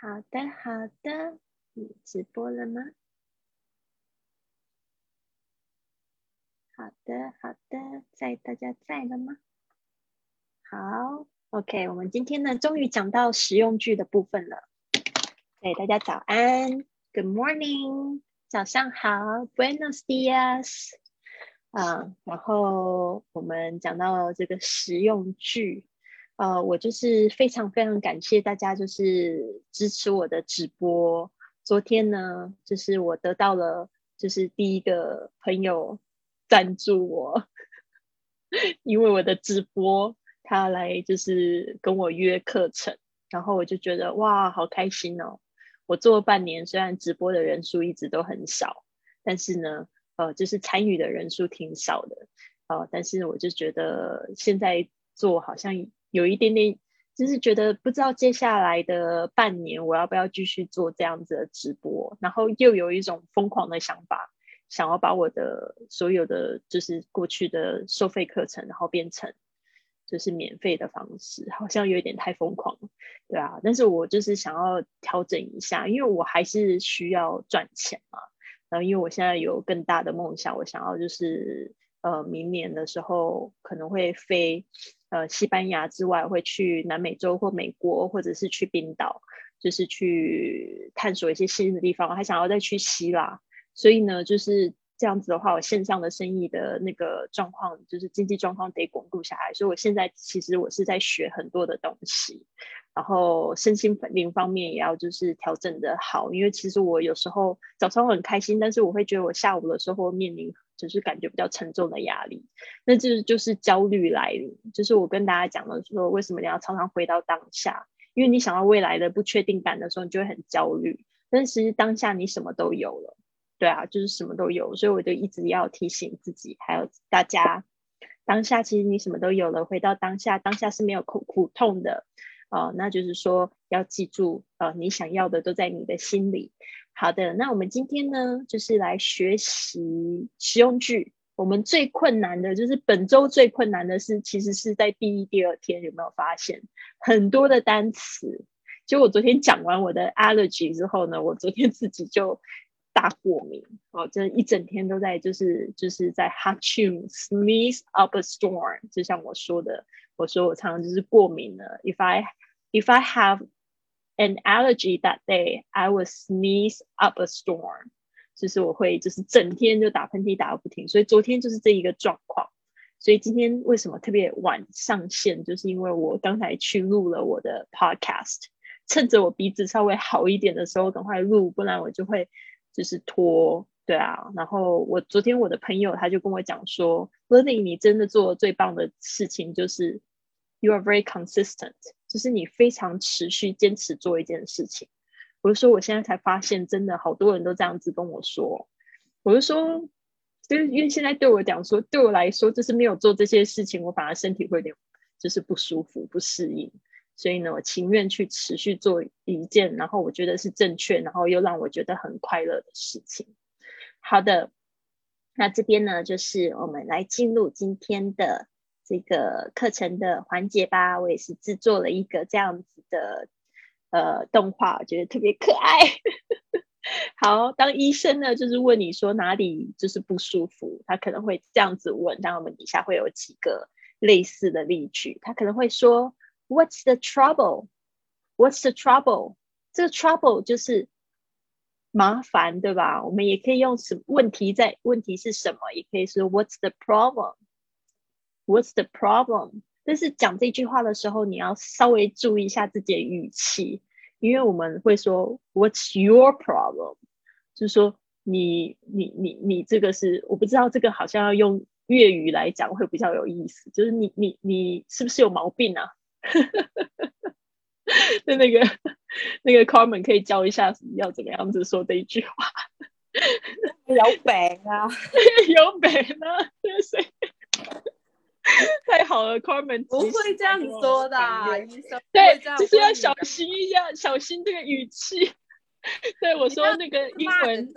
[0.00, 1.38] 好的，好的，
[1.74, 2.80] 你直播了吗？
[6.74, 9.36] 好的，好的，在大家在了吗？
[10.62, 14.66] 好，OK，我们今天呢，终于讲到实用句的部分了。
[15.60, 16.70] 对，大家早安
[17.12, 19.10] ，Good morning，早上好
[19.54, 20.94] ，Buenos dias。
[21.72, 25.84] 啊，然后我们讲到这个实用句，
[26.40, 31.30] 呃，我就是非常非常感谢大家，就是支持我的直播。
[31.64, 35.98] 昨天呢，就是我得到了，就是第一个朋友
[36.48, 37.46] 赞助我，
[38.82, 42.96] 因为我的直播，他来就是跟我约课程，
[43.28, 45.40] 然后我就觉得哇，好开心哦！
[45.84, 48.82] 我做半年，虽然直播的人数一直都很少，
[49.22, 49.88] 但是呢。
[50.16, 52.26] 呃，就是参与的人数挺少的，
[52.66, 56.78] 呃，但是我就觉得现在做好像有一点点，
[57.16, 64.30] 就是觉得不知道接下来的半年我要不要继续做这样子的直播，然后又有一种疯狂的想法，
[64.68, 69.32] 想要把我的所有的就是过去的收费课程，然后变成
[70.06, 72.88] 就是免费的方式，好像有一点太疯狂了，
[73.28, 78.18] 对啊，但是我就是想要调整一下，因为我还是需要赚钱嘛。
[78.68, 84.64] 然后，因为我现在有更大的梦想，我想要就是呃，明年的时候可能会飞
[85.10, 89.20] 呃西班牙之外，会去南美洲或美国，或者是去冰岛，
[89.60, 92.08] 就是去探索一些新的地方。
[92.08, 93.40] 我还想要再去希腊，
[93.74, 99.52] 所以呢，就是这样子的话，我线上的生意的那个状况，就是经济状况得巩固下来。
[99.52, 102.46] 所以我现在其实我是在学很多的东西。
[102.92, 110.52] 然后身心灵方面也要就是调整的好，因为其实我有时候早上很开心，但是我会觉得我下午的时候面临
[110.88, 112.46] 就是感觉比较沉重的压力，
[112.84, 114.58] 那这就是焦虑来临。
[114.72, 117.86] 就是我跟大家讲的说，为什么你要常常回到当下？
[118.14, 121.04] 因为你想要未来的不确定感的时候，你就会很焦虑。
[121.30, 123.16] 但其实当下你什么都有了，
[123.58, 124.74] 对啊，就是什么都有。
[124.74, 127.64] 所以我就一直要提醒自己，还有大家，
[128.24, 132.04] 当下其实你什么都有了，回到当下，当下是没有苦苦痛的。
[132.50, 136.50] 哦，那就是说要记住，呃，你想要的都在你的心里。
[137.00, 141.14] 好的，那我们今天呢，就是来学习实用句。
[141.34, 146.60] 我们最困难的就是本周最困难的是，其实是在第一、第二天，有没有发现
[146.98, 148.44] 很多的单词？
[148.84, 152.38] 就我昨天讲完我的 allergy 之后呢，我昨天自己就
[152.92, 159.86] 大过敏，哦，这一整天都在就是就是在 hot tune sneeze up a storm，就像我说的，
[160.16, 161.80] 我说我常常就是过敏了。
[161.82, 162.26] If I
[162.72, 163.46] If I have
[164.20, 167.88] an allergy that day, I will sneeze up a storm。
[168.36, 172.48] 就是我会就是整天就打喷嚏打个不停，所以昨天就是这一个状况。
[172.98, 178.38] 所以今天为什么特别晚上线，就是因为我刚才去录了我的 podcast，
[178.86, 182.28] 趁着我鼻子稍微好一点的时候赶快录，不然我就会
[182.74, 183.66] 就是拖。
[183.86, 190.00] 对啊，然后我昨天我的朋友他就跟我讲说，Lily，你真的做的最棒的事情就是
[190.60, 191.72] you are very consistent。
[192.10, 194.88] 就是你非常持续坚持做一件事情，
[195.42, 198.68] 我就说我现在才发现，真的好多人都这样子跟我说。
[199.22, 199.88] 我就说，
[200.48, 204.74] 就是因为现在对我讲说，对我来说，就是没有做这些事情，我反而身体会有点
[205.20, 206.72] 就是不舒服、不适应。
[207.14, 213.36] 所以呢，我情愿去持续做一件，然后我觉得是正确，然后又让我觉得很快乐的事情。
[214.00, 214.50] 好的，
[215.36, 218.48] 那这边呢，就是我们来进入今天的。
[218.90, 223.28] 这个课程的环节吧，我也是制作了一个这样子的
[223.90, 225.78] 呃动画，我觉得特别可爱。
[227.14, 232.18] 好，当医生呢，就是问你说哪里就是不舒服，他可能会这样子问。
[232.20, 233.68] 那，我们底下会有几个
[234.00, 236.16] 类似的例句，他可能会说
[236.48, 237.68] "What's the trouble?
[238.36, 239.36] What's the trouble?"
[239.72, 240.88] 这个 trouble 就是
[241.92, 243.04] 麻烦，对吧？
[243.04, 247.36] 我们也可以用什么问题在问题是什么，也可以说 "What's the problem?"
[248.50, 249.62] What's the problem？
[249.84, 253.80] 但是讲这句话的时候，你要稍微注意一下自己的语气，
[254.18, 256.96] 因为我们会说 What's your problem？
[257.54, 257.94] 就是说
[258.24, 265.92] 你你你你这个是我不知道这个好像要用粤语来讲会比较有意思，就是你你你是不是有毛病啊？
[268.26, 268.60] 那那个
[269.42, 272.34] 那个 Carmen 可以教一下要怎么样子说这一句话？
[273.86, 274.32] 有病
[274.70, 274.86] 啊！
[275.48, 276.38] 有病啊！
[276.62, 277.04] 对谁？
[278.86, 281.16] 太好了，Carmen 不会这样说的，
[282.12, 285.32] 对，就是要小心一下，小心这个语气。
[286.20, 287.72] 对我说那个英文，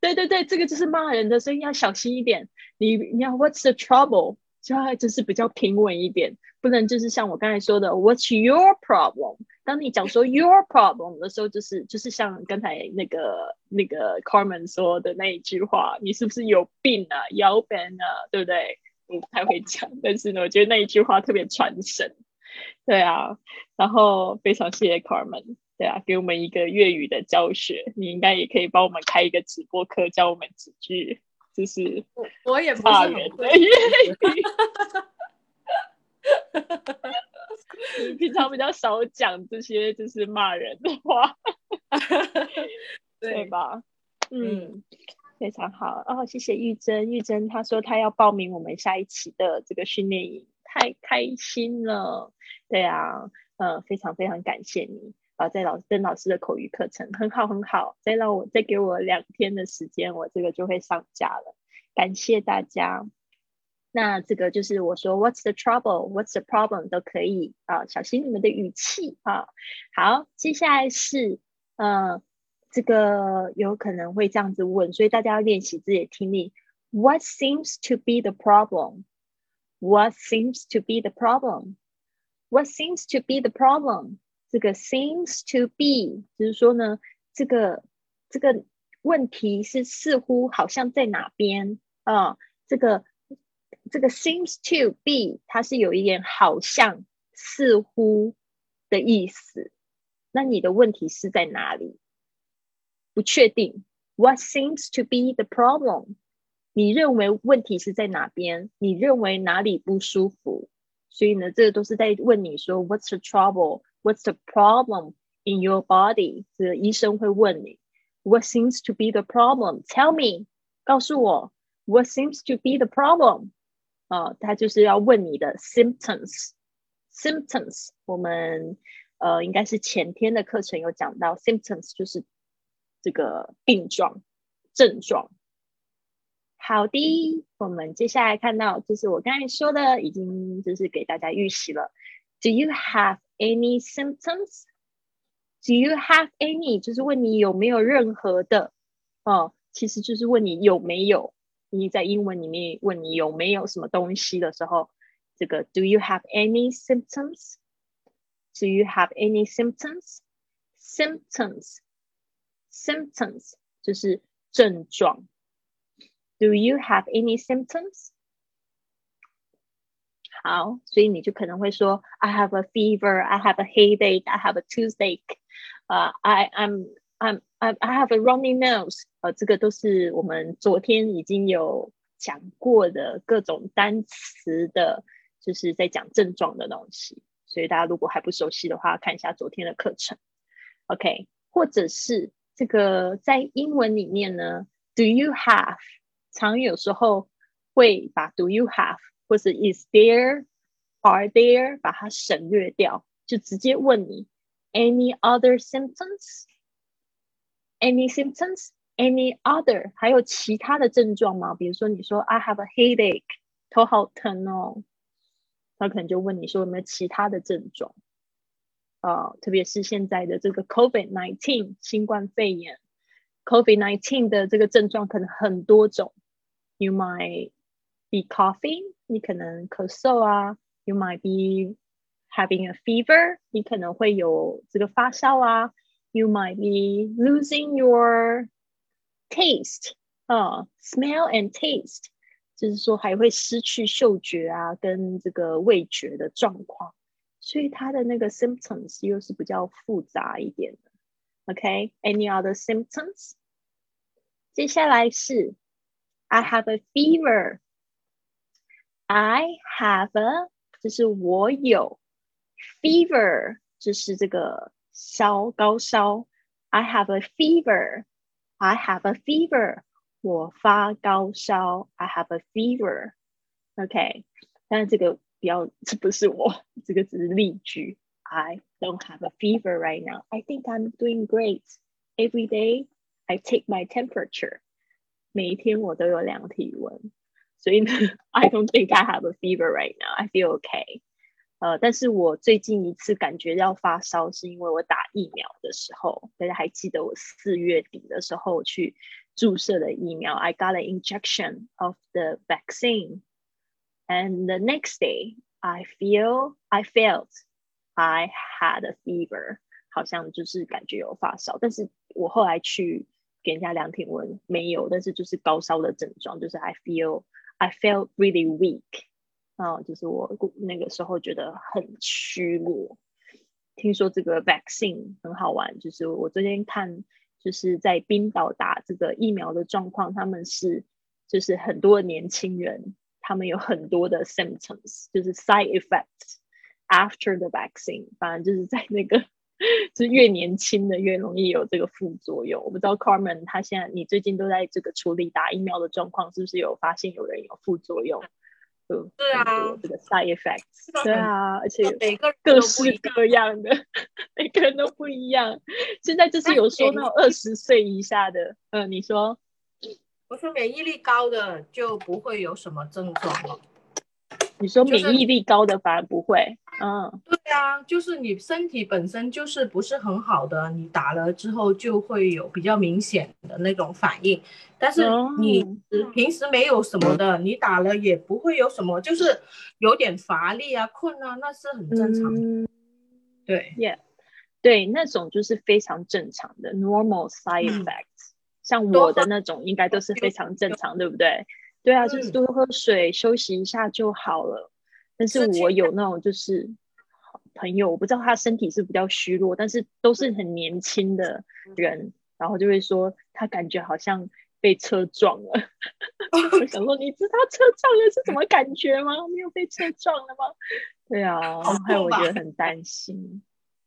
[0.00, 2.48] 对对对，这个就是骂人的，所以要小心一点。
[2.78, 4.36] 你你要 What's the trouble？
[4.60, 9.38] 就要就是比较平稳一点，不能就是像我刚才说的 What's your problem？
[9.64, 17.26] 当你讲说 your problem 的时候，就是就是像刚才那个那个 Carmen 说的那一句话，你是不是有病啊？
[17.30, 18.78] 有病啊，对不对？
[19.12, 22.16] 我不太会讲，但是呢，我觉得那一句话特别传神。
[22.84, 23.38] 对啊，
[23.76, 31.20] 然后非常谢谢 Carmen，对啊，给我们一个粤语的教学，你应该也可以帮我们开一个直播课，教我们几句，
[31.54, 32.04] 就是
[32.44, 33.70] 我也不是骂人的粤语。
[38.10, 41.36] 你 平常比较少讲这些就是骂人的话，
[43.20, 43.82] 对对，吧？
[44.30, 44.44] 嗯
[44.74, 44.82] 嗯，
[45.42, 47.10] 非常好哦，谢谢玉珍。
[47.10, 52.32] 玉珍她说她要报名我们下一期的这个训练营，太开心了。
[52.68, 61.56] 对啊，呃，非常非常感谢你啊，在老邓老师的口语课程很好很好，再让我再给我两天的时间，我这个就会上架了。
[61.92, 63.04] 感谢大家。
[63.90, 66.08] 那这个就是我说 What's the trouble?
[66.08, 66.88] What's the problem?
[66.88, 69.48] 都可以啊，小心你们的语气啊。
[69.92, 71.40] 好，接下来是
[71.74, 72.22] 呃，
[72.72, 76.52] 这个有可能会这样子问，所以大家要练习自己的听力。
[76.90, 79.04] What seems to be the problem?
[79.78, 81.76] What seems to be the problem?
[82.48, 84.18] What seems to be the problem?
[84.50, 86.98] 这个 seems to be 就是说呢，
[87.32, 87.82] 这个
[88.28, 88.64] 这个
[89.02, 92.36] 问题是似乎好像在哪边啊？
[92.68, 93.04] 这个
[93.90, 98.34] 这个 seems to be 它是有一点好像、似乎
[98.88, 99.70] 的意思。
[100.30, 101.98] 那你的问题是在哪里？
[103.13, 103.85] 不确定。
[104.15, 106.15] What seems to be the problem？
[106.73, 108.69] 你认为问题是在哪边？
[108.77, 110.69] 你认为哪里不舒服？
[111.09, 115.13] 所以呢，这个都是在问你说，What's the trouble？What's the problem
[115.43, 116.45] in your body？
[116.57, 117.79] 这个医生会问你，
[118.23, 120.45] What seems to be the problem？Tell me，
[120.83, 121.51] 告诉我，
[121.85, 123.49] What seems to be the problem？
[124.07, 128.77] 啊，他就是要问你的 symptoms。symptoms，我们
[129.17, 132.23] 呃应该是前天的课程有讲到，symptoms 就是
[133.02, 134.22] 这个病状、
[134.72, 135.30] 症状。
[136.56, 141.92] 好的，我们接下来看到，就是我刚才说的，已经就是给大家预习了。
[142.40, 144.62] Do you have any symptoms?
[145.66, 146.80] Do you have any？
[146.80, 148.72] 就是问你有没有任何的，
[149.24, 151.34] 哦，其实就是问你有没有。
[151.70, 154.90] 你在英文里面问你有没有什么东西的时候，
[155.36, 157.54] 这个 Do you have any symptoms?
[158.58, 160.18] Do you have any symptoms?
[160.78, 161.78] Symptoms,
[162.71, 164.21] symptoms 就是
[164.51, 165.27] 症状。
[166.39, 168.09] Do you have any symptoms?
[170.43, 175.37] 好，所以你就可能会说，I have a fever, I have a headache, I have a toothache,
[175.87, 185.03] 啊、i I'm I'm I I have a runny nose，呃，这个都是我们昨天已经有讲过的各种单词的，
[185.41, 187.23] 就是在讲症状的东西。
[187.47, 190.19] 所以大家如果还不熟悉的话，看一下昨天的课程。
[190.85, 195.78] OK，或者是 这个在英文里面呢，Do you have？
[196.32, 197.30] 常有时候
[197.74, 200.44] 会把 Do you have 或者 Is there、
[201.00, 204.28] Are there 把它省略掉，就直接问你
[204.72, 211.54] Any other symptoms？any symptoms, any other，还有其他的症状吗？
[211.54, 213.24] 比如说你说 I have a headache，
[213.68, 214.82] 头好疼哦，
[215.78, 217.94] 他可能就问你说有没有其他的症状？
[219.02, 222.78] 啊、特别是现在的这个 COVID nineteen 新冠肺炎
[223.44, 226.14] ，COVID nineteen 的这个症状可能很多种。
[226.78, 227.50] You might
[228.10, 231.76] be coughing，你可能咳嗽啊；You might be
[232.30, 235.72] having a fever，你可能会有这个发烧啊。
[236.12, 238.48] you might be losing your
[239.28, 239.92] taste
[240.26, 242.04] 啊、smell and taste，
[242.56, 246.94] 就是说还会失去嗅觉啊，跟这个味觉的状况，
[247.51, 250.91] 所以它的那个 symptoms 又是比较复杂一点的。
[251.45, 253.33] OK，any、other symptoms？
[254.53, 255.55] 接下来是
[256.27, 259.45] I have a fever。I
[259.79, 260.49] have a
[260.81, 261.99] 就是我有
[262.81, 266.27] fever，就是这个烧高烧。
[266.69, 268.03] I have a fever.
[268.57, 269.83] I have a fever.
[270.19, 271.89] 我发高烧。
[271.95, 273.13] I have a fever.
[273.75, 274.25] OK，
[274.67, 277.97] 但是这个 不要，这不是我，这个只是例句。
[278.23, 280.25] I don't have a fever right now.
[280.29, 281.63] I think I'm doing great.
[282.17, 282.87] Every day
[283.25, 284.59] I take my temperature.
[285.31, 287.11] 每一天我都有量体温，
[287.57, 287.91] 所以呢，
[288.31, 290.13] I don't think I have a fever right now.
[290.15, 291.01] I feel okay.
[291.59, 298.95] 呃，但是我最近一次感觉要发烧，是因为我打疫苗的时候，大家还记得我四月底的时候去
[299.35, 303.21] 注射的疫苗，I got an injection of the vaccine,
[304.12, 307.28] and the next day I feel I felt
[307.94, 309.58] I had a fever，
[309.90, 313.06] 好像就是感觉有发烧，但是我后来去
[313.42, 317.24] 给人家量体温没有，但是就是高烧的症状，就是 I feel
[317.58, 318.82] I felt really weak，
[319.56, 322.98] 啊，就是我那个时候觉得很虚弱。
[323.74, 327.04] 听说这个 vaccine 很好玩，就是我昨天看，
[327.38, 330.84] 就是在冰岛打这个疫苗的状况，他们是
[331.26, 336.36] 就是很多年轻人，他们有很多的 symptoms，就是 side effects
[336.88, 339.20] after the vaccine，反正就是在那个，
[339.94, 342.62] 就是越年轻的越容易有这个副作用。
[342.62, 348.22] 我不知道 Carmen 他现在你最近都在这个处理打疫苗的状况，是不是有发现有人有副作用？
[349.16, 353.70] 对啊，这个 side effects，对啊，而且每个各式各样的，
[354.34, 355.62] 每个人都不一样。
[356.02, 359.38] 现在就是有说到二十岁以下的，嗯，你说，
[360.32, 363.60] 我说免疫力高的就不会有什么症状了。
[364.56, 374.40] 你说免疫力高的反而不会，嗯，对啊，就是你身体本身就是不是很好的，你打了之后就会有比较明显的那种反应。
[374.78, 375.06] 但是
[375.38, 375.62] 你
[376.14, 379.38] 平时没有什么的，你打了也不会有什么，就是
[379.80, 382.40] 有点乏力啊、困啊，那是很正常的。
[383.44, 383.98] 对，Yeah，
[384.62, 388.11] 对，那种就是非常正常的 normal side effects，
[388.62, 391.46] 像我的那种应该都是非常正常，对不对？
[391.82, 394.70] 对啊，就是多喝水，休息一下就好了。
[395.16, 396.70] 但是我有那种就是
[397.54, 401.44] 朋友，我不知道他身体是比较虚弱，但是都是很年轻的
[401.76, 405.50] 人，然后就会说他感觉好像被车撞了。
[406.60, 409.12] 我想说，你知道车撞了是什么感觉吗？
[409.34, 410.54] 没有被车撞了吗？
[411.08, 413.42] 对啊， 还有我觉得很担心。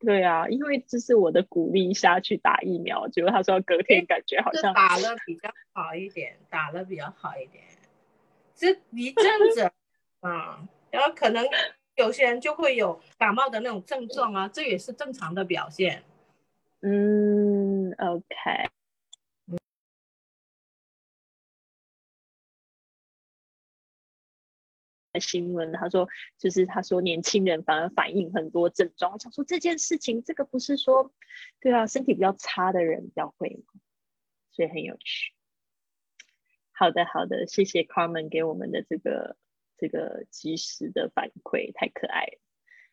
[0.05, 7.63] 对啊，因为这是我的鼓励下去打疫苗，结果他说隔天感觉好像打了比较好一点，打了比较好一点。
[8.55, 9.71] 这一阵子
[10.21, 11.43] 啊，然后可能
[11.95, 16.03] 有些人就会有感冒的那种症状啊，这也是正常的表现。
[16.81, 18.69] 嗯，OK。
[25.19, 26.07] 新闻他说，
[26.37, 29.13] 就是他说年轻人反而反映很多症状。
[29.13, 31.13] 我想说这件事情，这个不是说，
[31.59, 33.79] 对啊，身体比较差的人比较会吗？
[34.51, 35.33] 所以很有趣。
[36.71, 39.37] 好的，好的，谢谢 Carmen 给我们的这个
[39.77, 42.39] 这个及时的反馈，太可爱了。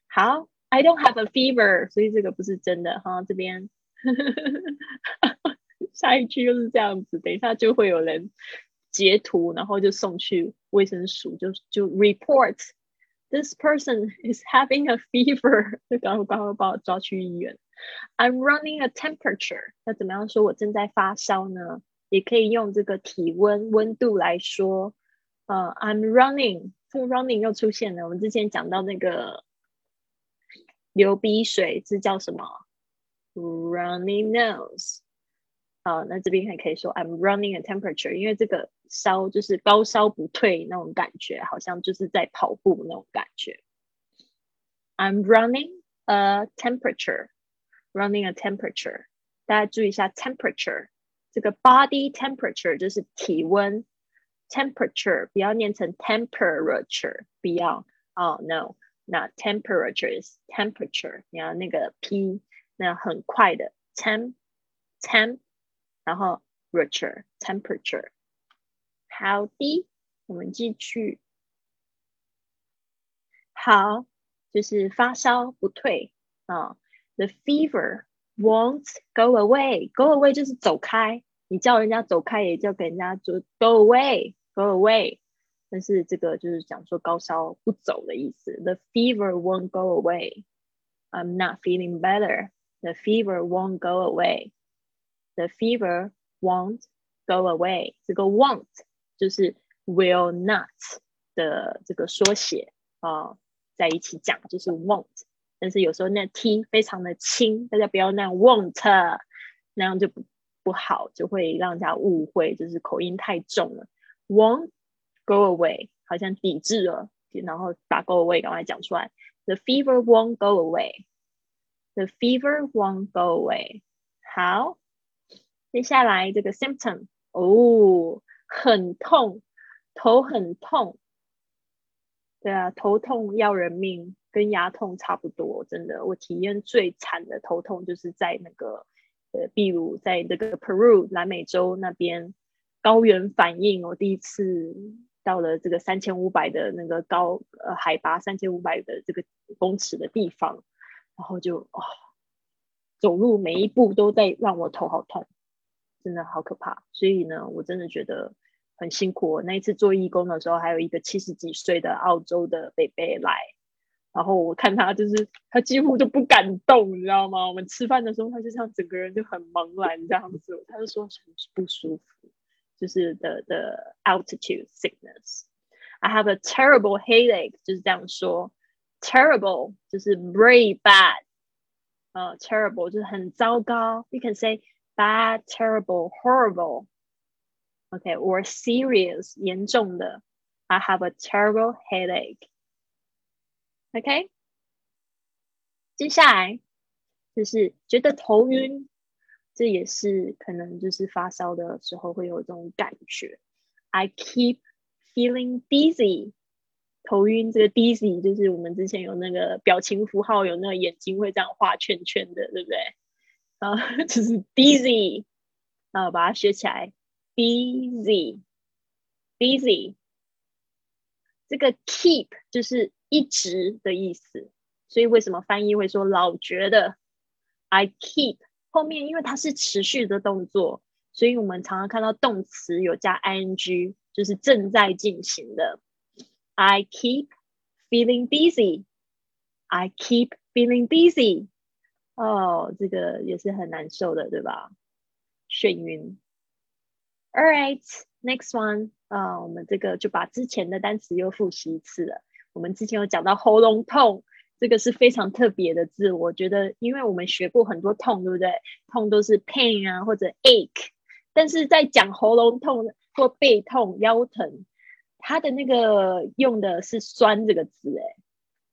[0.08, 3.22] 好，I don't have a fever，所以这个不是真的哈。
[3.22, 3.68] 这边
[5.92, 8.30] 下一句又是这样子，等一下就会有人
[8.91, 12.57] 截图，然后就送去卫生署，就就 report
[13.29, 17.57] this person is having a fever，就刚刚刚刚把我抓去医院。
[18.17, 21.81] I'm running a temperature，那怎么样说我正在发烧呢？
[22.09, 24.93] 也可以用这个体温温度来说，
[25.45, 28.05] 呃，I'm running，这个 running 又出现了。
[28.05, 29.43] 我们之前讲到那个
[30.93, 32.45] 流鼻水是叫什么？
[33.35, 34.99] Running nose。
[35.83, 43.61] 好，那这边还可以说 I'm running a temperature，因为这个 烧就是高烧不退那种感觉，好像就是在跑步那种感觉。
[44.95, 49.05] I'm running a temperature，running a temperature，
[49.45, 50.87] 大家注意一下 temperature。
[51.31, 53.85] 这个 body temperature 就是体温，
[54.49, 62.41] temperature 不要念成 temperature，不要哦，no，那 temperature is temperature，你要那个 p，
[62.75, 65.37] 那很快的 temp，temp，
[66.03, 68.09] 然后 temperature，temperature，
[69.18, 69.86] 好的，
[70.26, 71.18] 我们继续，
[73.52, 74.06] 好，
[74.52, 76.12] 就是发烧不退
[76.46, 76.76] 啊
[77.16, 78.04] ，the fever。
[78.38, 79.90] Won't go away.
[79.92, 81.22] Go away 就是走开。
[81.48, 85.18] 你叫人家走开，也叫给人家就 go away, go away。
[85.68, 88.58] 但是这个就是讲说高烧不走的意思。
[88.64, 90.44] The fever won't go away.
[91.10, 92.50] I'm not feeling better.
[92.80, 94.50] The fever won't go away.
[95.36, 96.80] The fever won't
[97.26, 97.94] go away.
[98.06, 98.64] 这个 won't
[99.22, 99.54] 就是
[99.86, 100.66] will not
[101.36, 103.38] 的这个缩写啊，
[103.78, 105.06] 在一起讲就是 won't。
[105.60, 108.74] 但是有时候那 t 非常的轻，大家不要那样 won't，
[109.74, 110.24] 那样就不
[110.64, 113.86] 不好，就会让人家误会，就是口音太重了。
[114.26, 114.70] won't
[115.24, 119.12] go away，好像抵制了，然后把 go away 赶快讲出来。
[119.44, 121.04] The fever won't go away.
[121.94, 123.82] The fever won't go away.
[124.34, 124.78] 好，
[125.70, 128.20] 接下来这个 symptom，哦，
[128.60, 129.42] 很痛，
[129.94, 130.98] 头很痛。
[132.40, 134.16] 对啊，头痛要人命。
[134.34, 138.86] 跟牙痛差不多，真的，我体验最惨的头痛就是在那个，
[139.32, 142.32] 呃，秘鲁，在那个 Peru 南美洲那边
[142.80, 143.82] 高原反应。
[143.82, 144.74] 我第一次
[145.22, 149.22] 到了这个三千五百的那个高呃海拔三千五百的这个
[149.58, 150.64] 公尺的地方，
[151.14, 151.84] 然后就啊，
[153.00, 155.28] 走路每一步都在让我头好痛，
[156.02, 156.82] 真的好可怕。
[156.92, 158.32] 所以呢，我真的觉得
[158.82, 159.40] 很辛苦。
[159.42, 163.38] 那一次做义工的时候，还有一个七十几岁的澳洲的贝贝来。
[164.12, 167.46] 然后我看他，就是他几乎就不敢动，你知道吗？
[167.46, 171.12] 我们吃饭的时候，他就像整个人就很茫然这样子，他就说很
[171.54, 172.28] 不舒服，
[172.76, 175.44] 就是的的 altitude sickness。
[176.00, 178.52] I have a terrible headache，就是这样说
[179.00, 181.22] ，terrible 就是 very bad，
[182.12, 184.04] 呃，terrible 就是很糟糕。
[184.10, 184.60] You can say
[184.94, 186.86] bad, terrible, horrible。
[187.92, 190.22] OK，or serious 严重的。
[190.66, 192.48] I have a terrible headache。
[193.92, 194.30] OK，
[195.96, 196.58] 接下来
[197.36, 198.88] 就是觉得头晕，
[199.54, 203.38] 这也是可能就是发烧的时候会有这种感觉。
[203.90, 204.60] I keep
[205.14, 206.32] feeling dizzy，
[207.02, 207.52] 头晕。
[207.52, 212.78] 这个 dizzy 就是我们之前有那个表情符号，有那个眼睛会这样画圈圈的，对不对？
[213.58, 213.76] 啊，
[214.08, 215.24] 就是 dizzy，
[215.90, 216.94] 啊，把它学起来
[217.34, 218.40] Busy,
[219.38, 219.94] busy。
[221.48, 222.92] 这个 keep 就是。
[223.14, 224.50] 一直的意思，
[224.88, 226.96] 所以为什么翻译会说老觉得
[227.68, 228.38] ？I keep
[228.70, 235.78] 后面，因为它是持续的动作，所以我们常常看到动词有加 ing，就是正在进行的。
[236.54, 237.28] I keep
[237.90, 238.86] feeling busy.
[239.66, 241.48] I keep feeling busy.
[242.14, 244.70] 哦，这个也是很难受的，对吧？
[245.50, 246.18] 眩晕。
[247.34, 247.82] All right,
[248.22, 248.90] next one.
[249.08, 252.22] 啊，我们这个就把之前的单词又复习一次了。
[252.52, 254.22] 我们之前有讲到喉咙痛，
[254.60, 256.12] 这个是非常特别的字。
[256.12, 258.52] 我觉得，因为我们学过很多痛，对不对？
[258.88, 260.88] 痛都是 pain 啊，或者 ache，
[261.32, 264.66] 但是在讲喉咙痛或背痛、腰疼，
[265.16, 268.16] 它的那个用的是酸这个字，哎，